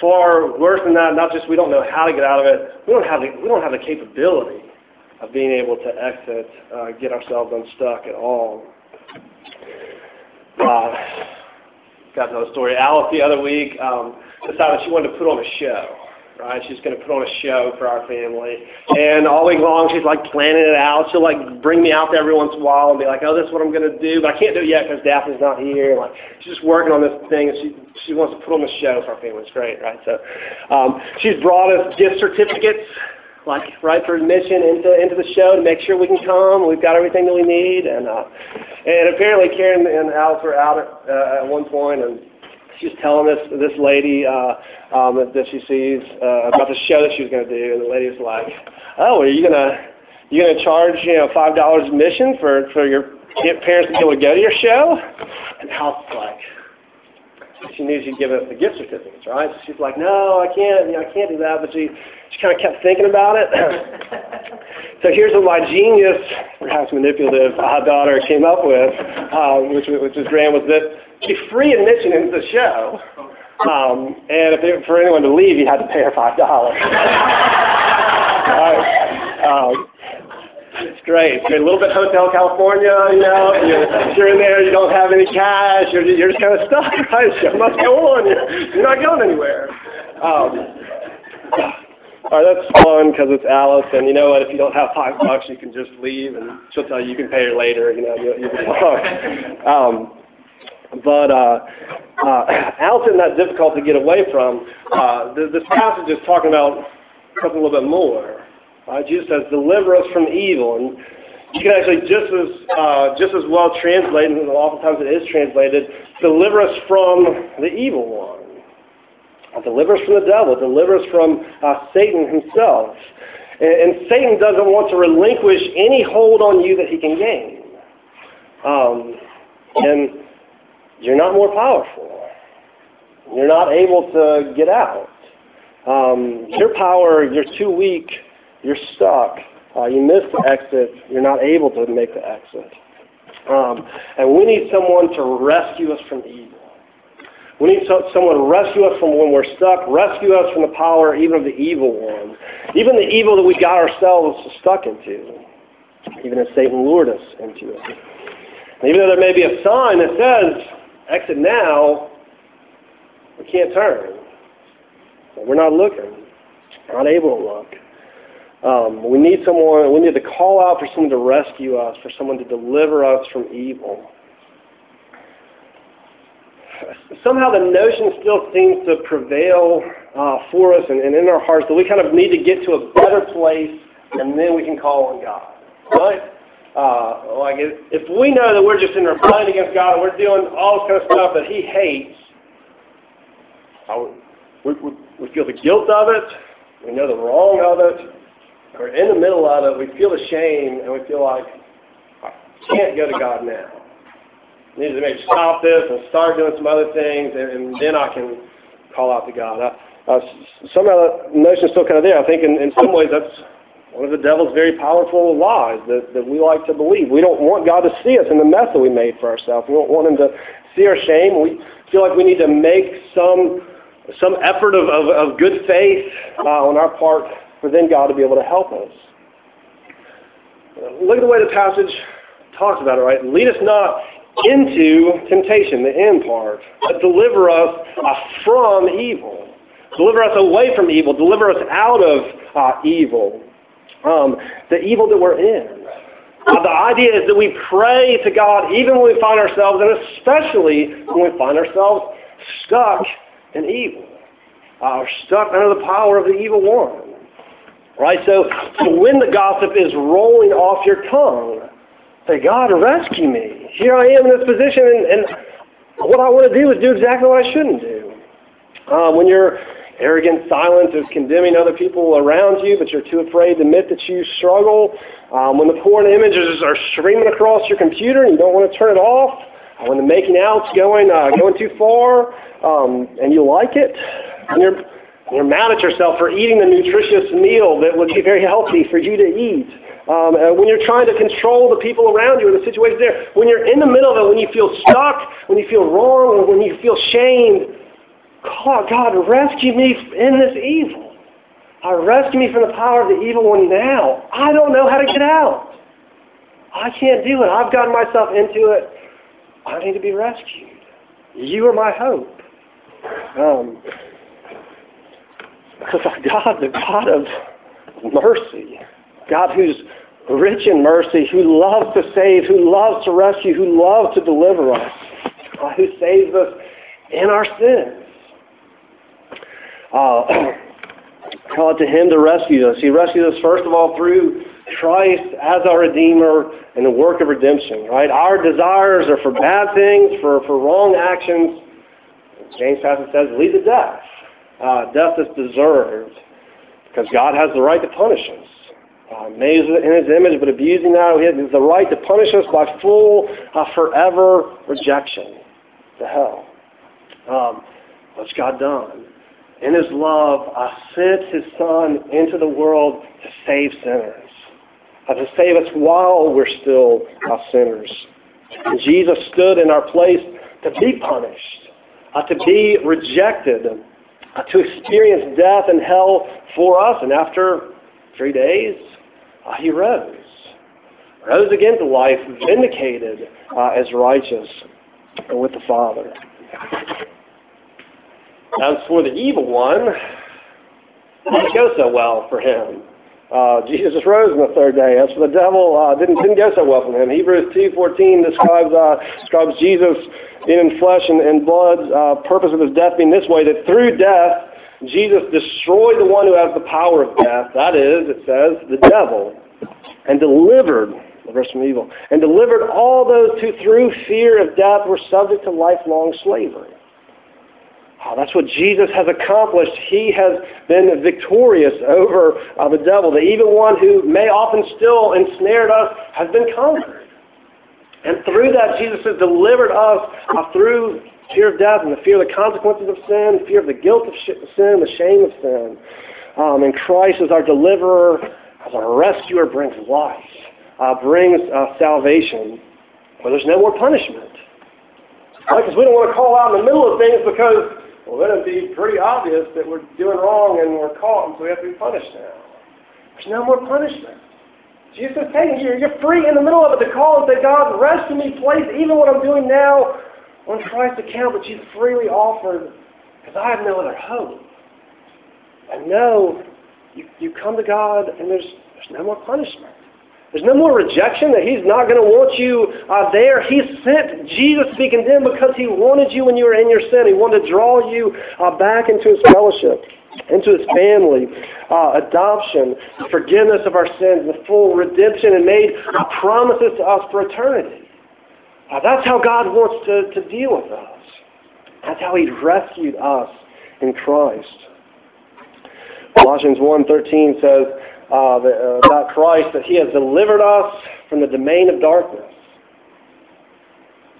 [0.00, 2.82] far worse than that, not just we don't know how to get out of it,
[2.86, 4.62] we don't have the, we don't have the capability
[5.20, 8.64] of being able to exit, uh, get ourselves unstuck at all.
[10.58, 10.94] Uh,
[12.14, 12.76] got another story.
[12.76, 14.16] Alice the other week um,
[14.50, 16.09] decided she wanted to put on a show
[16.40, 16.62] right?
[16.68, 18.64] She's going to put on a show for our family.
[18.96, 21.12] And all week long, she's like planning it out.
[21.12, 23.46] She'll like bring me out every once in a while and be like, oh, this
[23.46, 24.24] is what I'm going to do.
[24.24, 26.00] But I can't do it yet because Daphne's not here.
[26.00, 27.68] Like, she's just working on this thing and she,
[28.08, 29.44] she wants to put on the show for our family.
[29.44, 30.00] It's great, right?
[30.08, 30.16] So
[30.72, 32.88] um, she's brought us gift certificates
[33.46, 36.68] like right for admission into into the show to make sure we can come.
[36.68, 38.24] We've got everything that we need, and uh,
[38.84, 42.20] and apparently Karen and Alice were out at, uh, at one point, and
[42.80, 44.56] she's telling this this lady uh,
[44.96, 47.80] um, that, she sees uh, about the show that she was going to do, and
[47.84, 48.48] the lady's like,
[48.98, 49.76] "Oh, are you gonna
[50.30, 53.20] you gonna charge you know five dollars admission for for your
[53.62, 54.98] parents to be able to go to your show?"
[55.60, 56.40] And Al's like.
[57.76, 59.50] She knew she'd give us the gift certificates, right?
[59.52, 60.88] So she's like, "No, I can't.
[60.88, 61.92] You know, I can't do that." But she,
[62.32, 63.52] she kind of kept thinking about it.
[65.04, 66.16] so here's what my genius,
[66.58, 71.09] perhaps manipulative uh, daughter came up with, uh, which which is grand, was that be
[71.50, 73.00] free admission into the show.
[73.68, 76.80] Um, and if it, for anyone to leave, you had to pay her five dollars.
[79.44, 79.86] um,
[80.80, 81.44] it's great.
[81.44, 83.52] It's a little bit Hotel California, you know.
[83.52, 83.84] You're,
[84.16, 85.92] you're in there, you don't have any cash.
[85.92, 87.28] You're, you're just kind of stuck, right?
[87.44, 88.24] Show must go on.
[88.24, 89.68] You're, you're not going anywhere.
[90.24, 90.80] Um,
[92.30, 94.42] all right, that's fun because it's Alice, and you know what?
[94.42, 97.16] If you don't have five bucks, you can just leave, and she'll tell you you
[97.16, 97.92] can pay her later.
[97.92, 99.66] You know, you, you'll be fine.
[99.66, 100.19] Um,
[101.04, 101.60] but uh,
[102.26, 104.66] uh, Al's isn't that difficult to get away from.
[104.92, 106.84] Uh, this passage is talking about
[107.40, 108.42] something a little bit more.
[108.90, 110.98] Uh, Jesus says, "Deliver us from evil," and
[111.54, 115.90] you can actually just as uh, just as well translate, and oftentimes it is translated,
[116.20, 117.24] "Deliver us from
[117.60, 118.40] the evil one."
[119.64, 120.54] Deliver us from the devil.
[120.54, 122.94] Deliver us from uh, Satan himself.
[123.60, 127.60] And, and Satan doesn't want to relinquish any hold on you that he can gain.
[128.64, 129.14] Um,
[129.74, 130.29] and
[131.00, 132.28] you're not more powerful.
[133.34, 135.08] You're not able to get out.
[135.86, 138.10] Um, your power, you're too weak.
[138.62, 139.36] You're stuck.
[139.76, 140.90] Uh, you miss the exit.
[141.08, 142.72] You're not able to make the exit.
[143.48, 143.86] Um,
[144.18, 146.58] and we need someone to rescue us from evil.
[147.60, 150.74] We need so, someone to rescue us from when we're stuck, rescue us from the
[150.76, 152.36] power even of the evil one,
[152.74, 155.44] even the evil that we got ourselves stuck into,
[156.24, 157.80] even as Satan lured us into it.
[158.80, 160.79] And even though there may be a sign that says
[161.10, 162.10] exit now,
[163.38, 164.18] we can't turn.
[165.36, 166.26] We're not looking,
[166.92, 167.66] not able to look.
[168.62, 172.10] Um, we need someone, we need to call out for someone to rescue us, for
[172.18, 174.10] someone to deliver us from evil.
[177.24, 179.82] Somehow the notion still seems to prevail
[180.16, 182.64] uh, for us and, and in our hearts that we kind of need to get
[182.64, 183.70] to a better place
[184.12, 185.54] and then we can call on God.
[185.92, 186.20] Right?
[186.76, 190.16] Uh, like if, if we know that we're just in rebellion against God and we're
[190.16, 192.14] doing all this kind of stuff that He hates,
[194.64, 196.22] we, we, we feel the guilt of it,
[196.86, 198.14] we know the wrong of it,
[198.78, 201.44] we're in the middle of it, we feel the shame, and we feel like,
[202.22, 202.30] I
[202.70, 203.66] can't go to God now.
[204.76, 207.96] I need to maybe stop this and start doing some other things, and, and then
[207.96, 208.46] I can
[208.94, 209.58] call out to God.
[209.58, 209.74] I,
[210.06, 210.20] uh,
[210.72, 212.18] somehow the notion is still kind of there.
[212.18, 213.30] I think in, in some ways that's
[213.92, 217.10] one of the devil's very powerful lies that, that we like to believe.
[217.10, 219.66] We don't want God to see us in the mess that we made for ourselves.
[219.68, 220.30] We don't want him to
[220.76, 221.42] see our shame.
[221.42, 221.58] We
[221.90, 223.66] feel like we need to make some
[224.18, 228.14] some effort of, of, of good faith uh, on our part for then God to
[228.14, 228.90] be able to help us.
[231.02, 231.92] Look at the way the passage
[232.58, 233.24] talks about it, right?
[233.24, 234.02] Lead us not
[234.44, 239.46] into temptation, the end part, but deliver us uh, from evil.
[239.96, 241.12] Deliver us away from evil.
[241.12, 242.24] Deliver us out of
[242.54, 243.42] uh, evil
[244.04, 244.36] um,
[244.70, 245.86] the evil that we're in.
[246.46, 249.98] Uh, the idea is that we pray to God even when we find ourselves, and
[250.16, 252.16] especially when we find ourselves
[252.64, 253.02] stuck
[253.54, 254.06] in evil,
[254.82, 257.14] uh, stuck under the power of the evil one.
[257.98, 258.20] Right?
[258.24, 261.68] So, so when the gossip is rolling off your tongue,
[262.30, 263.70] Say, God, rescue me.
[263.72, 265.26] Here I am in this position, and, and
[265.98, 268.12] what I want to do is do exactly what I shouldn't do.
[268.86, 269.58] Uh, when your
[270.00, 274.02] arrogant silence is condemning other people around you, but you're too afraid to admit that
[274.08, 274.96] you struggle.
[275.32, 278.76] Um, when the porn images are streaming across your computer and you don't want to
[278.76, 279.38] turn it off.
[279.78, 282.34] Uh, when the making out's going uh, going too far
[282.64, 283.96] um, and you like it.
[284.50, 284.82] When you're
[285.30, 288.98] you're mad at yourself for eating a nutritious meal that would be very healthy for
[288.98, 289.70] you to eat.
[290.10, 293.46] Um, when you're trying to control the people around you or the situation there, when
[293.46, 296.60] you're in the middle of it, when you feel stuck, when you feel wrong, when
[296.60, 297.70] you feel shamed,
[298.42, 301.16] God, rescue me in this evil.
[301.84, 304.28] Uh, rescue me from the power of the evil one now.
[304.32, 305.72] I don't know how to get out.
[306.74, 307.48] I can't do it.
[307.48, 308.88] I've gotten myself into it.
[309.66, 310.68] I need to be rescued.
[311.34, 312.28] You are my hope.
[313.38, 313.82] Um,
[315.78, 317.24] because God, the God of
[318.12, 318.78] mercy,
[319.30, 319.76] God who's
[320.30, 324.72] rich in mercy, who loves to save, who loves to rescue, who loves to deliver
[324.72, 324.92] us,
[325.62, 326.54] uh, who saves us
[327.10, 327.99] in our sins.
[329.92, 330.52] Uh,
[331.54, 332.76] call to Him to rescue us.
[332.80, 334.44] He rescued us first of all through
[334.78, 337.86] Christ as our Redeemer and the work of redemption.
[337.90, 338.10] Right?
[338.10, 341.60] Our desires are for bad things, for, for wrong actions.
[342.58, 344.00] James passage says, lead to death.
[344.60, 346.14] Uh, death is deserved
[346.88, 348.60] because God has the right to punish us
[349.16, 352.44] uh, made in his image, but abusing that, he has the right to punish us
[352.52, 355.38] by full, uh, forever rejection
[355.98, 356.46] to hell.
[357.28, 357.62] Um,
[358.14, 359.06] what's God done?
[359.62, 364.30] In his love, uh, sent his Son into the world to save sinners,
[365.08, 367.90] uh, to save us while we're still uh, sinners.
[368.64, 370.20] And Jesus stood in our place
[370.64, 371.68] to be punished,
[372.14, 373.66] uh, to be rejected,
[374.34, 376.96] uh, to experience death and hell for us.
[377.02, 377.72] And after
[378.16, 378.76] three days,
[379.46, 380.16] uh, he rose.
[381.26, 384.48] Rose again to life, vindicated uh, as righteous
[385.30, 386.12] with the Father.
[388.62, 392.82] As for the evil one, it didn't go so well for him.
[393.30, 394.98] Uh, Jesus rose on the third day.
[394.98, 397.10] As for the devil, uh, didn't didn't go so well for him.
[397.10, 399.96] Hebrews two fourteen describes uh, describes Jesus
[400.48, 401.78] in flesh and, and blood.
[401.78, 404.50] Uh, purpose of his death being this way: that through death
[404.86, 408.80] Jesus destroyed the one who has the power of death, that is, it says, the
[408.88, 409.36] devil,
[410.08, 410.94] and delivered,
[411.26, 415.44] the verse from evil, and delivered all those who through fear of death were subject
[415.44, 416.72] to lifelong slavery.
[418.04, 419.72] Oh, that's what Jesus has accomplished.
[419.88, 423.10] He has been victorious over uh, the devil.
[423.10, 427.08] The evil one who may often still ensnared us has been conquered.
[428.04, 430.00] And through that, Jesus has delivered us
[430.32, 433.66] uh, through fear of death and the fear of the consequences of sin, fear of
[433.66, 435.76] the guilt of sin, the shame of sin.
[436.40, 438.16] Um, and Christ as our deliverer,
[438.66, 440.24] as our rescuer, brings life,
[440.80, 442.60] uh, brings uh, salvation,
[443.20, 444.32] where there's no more punishment.
[445.50, 445.64] Right?
[445.64, 448.30] Because we don't want to call out in the middle of things because, well, then
[448.30, 451.62] it'd be pretty obvious that we're doing wrong and we're caught, and so we have
[451.62, 452.36] to be punished now.
[453.14, 454.18] There's no more punishment.
[454.96, 457.78] Jesus says, hey, you're, free in the middle of it to call and say, God,
[457.78, 460.00] rescue me, please, even what I'm doing now
[460.48, 462.72] on Christ's account, but you've freely offered
[463.20, 464.40] because I have no other hope.
[465.72, 466.42] And no,
[466.94, 469.74] you, you come to God and there's, there's no more punishment.
[470.32, 473.42] There's no more rejection that He's not going to want you uh, there.
[473.42, 476.80] He sent Jesus to be condemned because He wanted you when you were in your
[476.86, 477.10] sin.
[477.10, 479.82] He wanted to draw you uh, back into His fellowship,
[480.30, 481.26] into His family,
[481.66, 482.78] uh, adoption,
[483.10, 485.74] forgiveness of our sins, the full redemption, and made
[486.22, 487.90] promises to us for eternity.
[488.70, 491.02] Uh, that's how God wants to, to deal with us.
[491.82, 493.28] That's how He rescued us
[493.82, 494.70] in Christ.
[496.22, 497.66] Colossians 1.13 says
[498.12, 498.40] uh,
[498.84, 500.74] about Christ that He has delivered us
[501.08, 502.26] from the domain of darkness.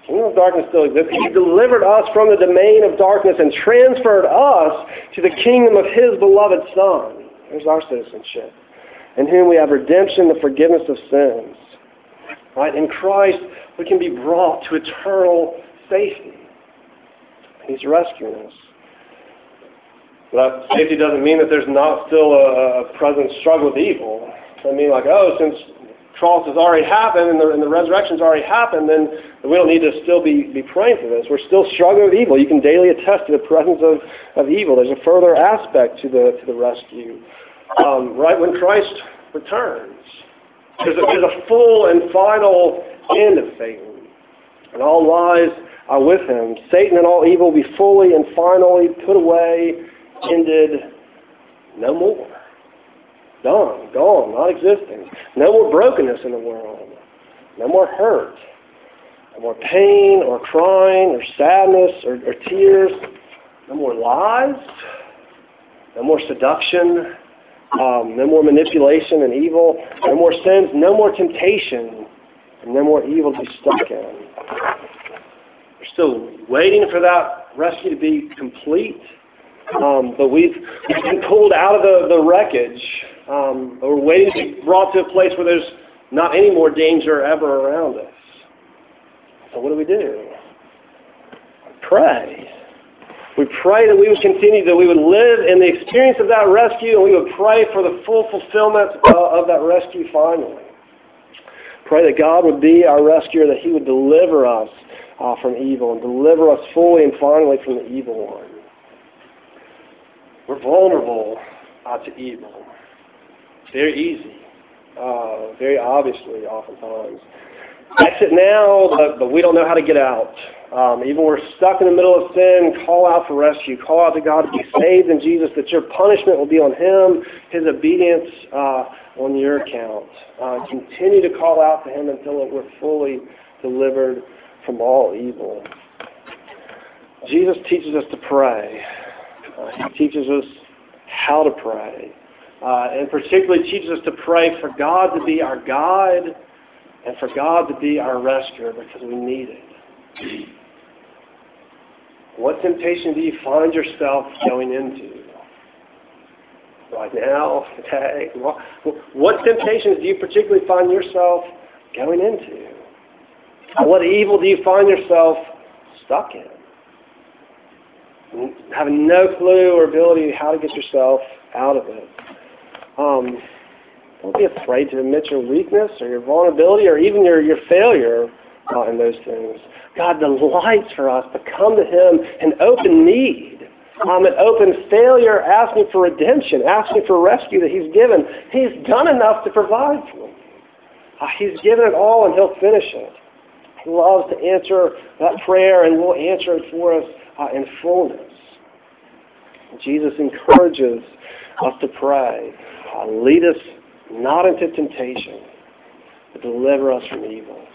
[0.01, 1.11] The kingdom of darkness still exists.
[1.11, 5.85] He delivered us from the domain of darkness and transferred us to the kingdom of
[5.85, 7.29] His beloved Son.
[7.51, 8.53] There's our citizenship.
[9.17, 11.57] In whom we have redemption, the forgiveness of sins.
[12.55, 12.75] Right?
[12.75, 13.39] In Christ,
[13.77, 16.33] we can be brought to eternal safety.
[17.67, 18.53] He's rescuing us.
[20.31, 24.31] But safety doesn't mean that there's not still a, a present struggle with evil.
[24.63, 25.55] I mean, like, oh, since
[26.15, 29.09] cross has already happened and the, and the resurrection's already happened, then
[29.43, 31.25] we don't need to still be, be praying for this.
[31.29, 32.37] We're still struggling with evil.
[32.37, 33.99] You can daily attest to the presence of,
[34.37, 34.75] of evil.
[34.77, 37.19] There's a further aspect to the, to the rescue.
[37.83, 38.93] Um, right when Christ
[39.33, 39.97] returns,
[40.85, 42.83] there's a, there's a full and final
[43.17, 44.07] end of Satan.
[44.73, 45.49] And all lies
[45.89, 46.55] are with him.
[46.71, 49.89] Satan and all evil will be fully and finally put away,
[50.29, 50.81] ended,
[51.77, 52.27] no more.
[53.43, 55.09] Done, gone, not existing.
[55.35, 56.89] No more brokenness in the world.
[57.57, 58.35] No more hurt.
[59.33, 62.91] No more pain or crying or sadness or, or tears.
[63.67, 64.55] No more lies.
[65.95, 67.13] No more seduction.
[67.73, 69.83] Um, no more manipulation and evil.
[70.05, 70.69] No more sins.
[70.73, 72.05] No more temptation.
[72.63, 74.27] And no more evil to be stuck in.
[75.79, 79.01] We're still waiting for that rescue to be complete.
[79.79, 80.55] Um, but we've,
[80.89, 82.81] we've been pulled out of the, the wreckage.
[83.29, 85.69] Um, we're waiting to be brought to a place where there's
[86.11, 88.13] not any more danger ever around us.
[89.53, 90.29] So what do we do?
[91.87, 92.49] Pray.
[93.37, 96.47] We pray that we would continue, that we would live in the experience of that
[96.49, 100.63] rescue, and we would pray for the full fulfillment of that rescue finally.
[101.85, 104.69] Pray that God would be our rescuer, that He would deliver us
[105.19, 108.50] uh, from evil and deliver us fully and finally from the evil one.
[110.51, 111.37] We're vulnerable
[111.87, 112.51] uh, to evil.
[113.63, 114.35] It's Very easy.
[114.99, 117.21] Uh, very obviously, oftentimes.
[117.99, 120.35] Exit now, but, but, we don't know how to get out.
[120.75, 123.77] Um, even we're stuck in the middle of sin, call out for rescue.
[123.81, 126.75] Call out to God to be saved in Jesus, that your punishment will be on
[126.75, 130.07] Him, His obedience uh, on your account.
[130.41, 133.19] Uh, continue to call out to Him until we're fully
[133.61, 134.21] delivered
[134.65, 135.63] from all evil.
[137.29, 138.83] Jesus teaches us to pray.
[139.61, 140.45] Uh, he teaches us
[141.07, 142.11] how to pray.
[142.63, 146.35] Uh, and particularly teaches us to pray for God to be our guide
[147.05, 150.49] and for God to be our rescuer because we need it.
[152.37, 155.21] What temptation do you find yourself going into?
[156.93, 158.27] Right now, today?
[159.13, 161.43] What temptations do you particularly find yourself
[161.95, 162.69] going into?
[163.79, 165.37] What evil do you find yourself
[166.05, 166.60] stuck in?
[168.75, 171.21] Having no clue or ability how to get yourself
[171.55, 172.07] out of it.
[172.97, 173.37] Um,
[174.21, 178.27] don't be afraid to admit your weakness or your vulnerability or even your, your failure
[178.73, 179.59] uh, in those things.
[179.97, 183.67] God delights for us to come to Him in open need,
[184.07, 188.25] um, an open failure, asking for redemption, asking for rescue that He's given.
[188.51, 190.35] He's done enough to provide for you.
[191.19, 193.13] Uh, he's given it all and He'll finish it.
[193.83, 197.05] He loves to answer that prayer and will answer it for us
[197.53, 198.31] in fullness.
[199.83, 201.03] Jesus encourages
[201.63, 202.53] us to pray.
[202.95, 203.57] Uh, lead us
[204.11, 205.41] not into temptation,
[206.33, 207.65] but deliver us from evil.